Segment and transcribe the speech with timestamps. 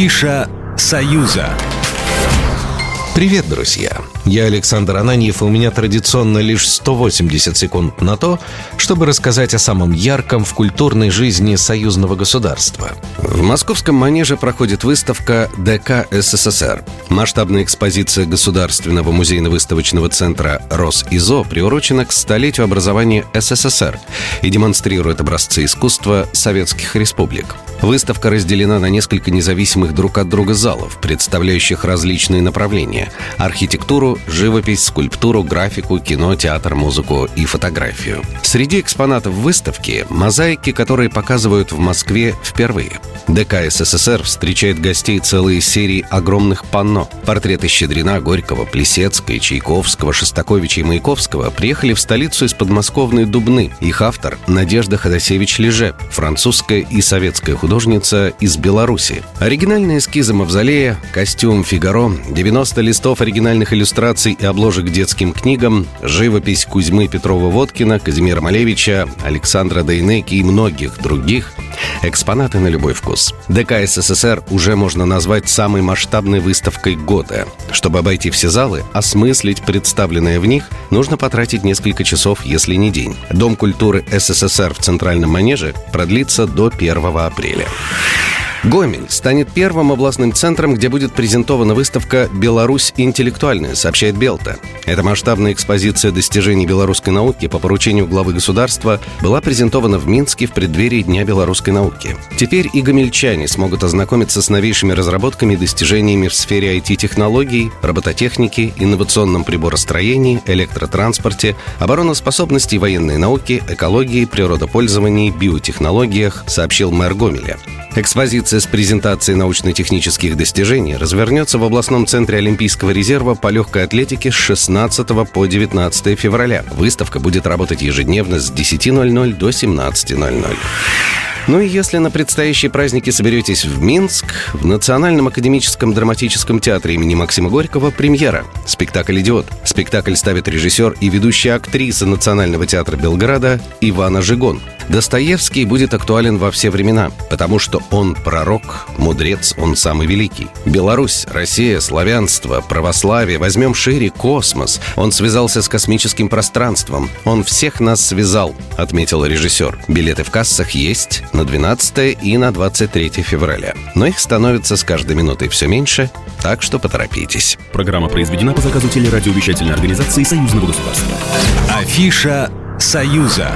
[0.00, 1.50] Афиша «Союза».
[3.14, 3.98] Привет, друзья!
[4.24, 8.38] Я Александр Ананьев, и у меня традиционно лишь 180 секунд на то,
[8.78, 12.92] чтобы рассказать о самом ярком в культурной жизни союзного государства.
[13.18, 16.82] В московском манеже проходит выставка ДК СССР.
[17.10, 24.00] Масштабная экспозиция Государственного музейно-выставочного центра «Росизо» приурочена к столетию образования СССР
[24.40, 27.54] и демонстрирует образцы искусства советских республик.
[27.82, 35.42] Выставка разделена на несколько независимых друг от друга залов, представляющих различные направления– архитектуру, живопись, скульптуру,
[35.42, 38.22] графику, кино, театр, музыку и фотографию.
[38.42, 43.00] Среди экспонатов выставки– мозаики, которые показывают в Москве впервые.
[43.28, 47.08] ДК СССР встречает гостей целые серии огромных панно.
[47.24, 53.72] Портреты Щедрина, Горького, Плесецкой, Чайковского, Шостаковича и Маяковского приехали в столицу из подмосковной Дубны.
[53.80, 59.22] Их автор– Надежда Ходосевич Леже, французская и советская художница художница из Беларуси.
[59.38, 67.06] Оригинальные эскизы мавзолея, костюм Фигаро, 90 листов оригинальных иллюстраций и обложек детским книгам, живопись Кузьмы
[67.06, 71.52] Петрова-Водкина, Казимира Малевича, Александра Дейнеки и многих других–
[72.02, 73.34] экспонаты на любой вкус.
[73.48, 77.46] ДК СССР уже можно назвать самой масштабной выставкой года.
[77.70, 83.16] Чтобы обойти все залы, осмыслить представленное в них, нужно потратить несколько часов, если не день.
[83.30, 87.66] Дом культуры СССР в Центральном Манеже продлится до 1 апреля.
[88.64, 94.58] Гомель станет первым областным центром, где будет презентована выставка «Беларусь интеллектуальная», сообщает Белта.
[94.84, 100.52] Эта масштабная экспозиция достижений белорусской науки по поручению главы государства была презентована в Минске в
[100.52, 102.16] преддверии Дня белорусской науки.
[102.36, 109.44] Теперь и гомельчане смогут ознакомиться с новейшими разработками и достижениями в сфере IT-технологий, робототехники, инновационном
[109.44, 117.56] приборостроении, электротранспорте, обороноспособности военной науки, экологии, природопользовании, биотехнологиях, сообщил мэр Гомеля.
[117.96, 124.34] Экспозиция с презентацией научно-технических достижений развернется в областном центре Олимпийского резерва по легкой атлетике с
[124.34, 126.64] 16 по 19 февраля.
[126.70, 130.56] Выставка будет работать ежедневно с 10.00 до 17.00.
[131.48, 137.16] Ну и если на предстоящие праздники соберетесь в Минск, в Национальном академическом драматическом театре имени
[137.16, 138.44] Максима Горького премьера.
[138.66, 139.46] Спектакль «Идиот».
[139.64, 144.60] Спектакль ставит режиссер и ведущая актриса Национального театра Белграда Ивана Жигон.
[144.88, 150.48] Достоевский будет актуален во все времена, потому что он пророк, мудрец, он самый великий.
[150.64, 154.80] Беларусь, Россия, славянство, православие, возьмем шире космос.
[154.96, 157.10] Он связался с космическим пространством.
[157.24, 159.78] Он всех нас связал, отметил режиссер.
[159.88, 163.74] Билеты в кассах есть на 12 и на 23 февраля.
[163.94, 166.10] Но их становится с каждой минутой все меньше,
[166.42, 167.58] так что поторопитесь.
[167.72, 171.16] Программа произведена по заказу телерадиовещательной организации Союзного государства.
[171.68, 173.52] Афиша «Союза».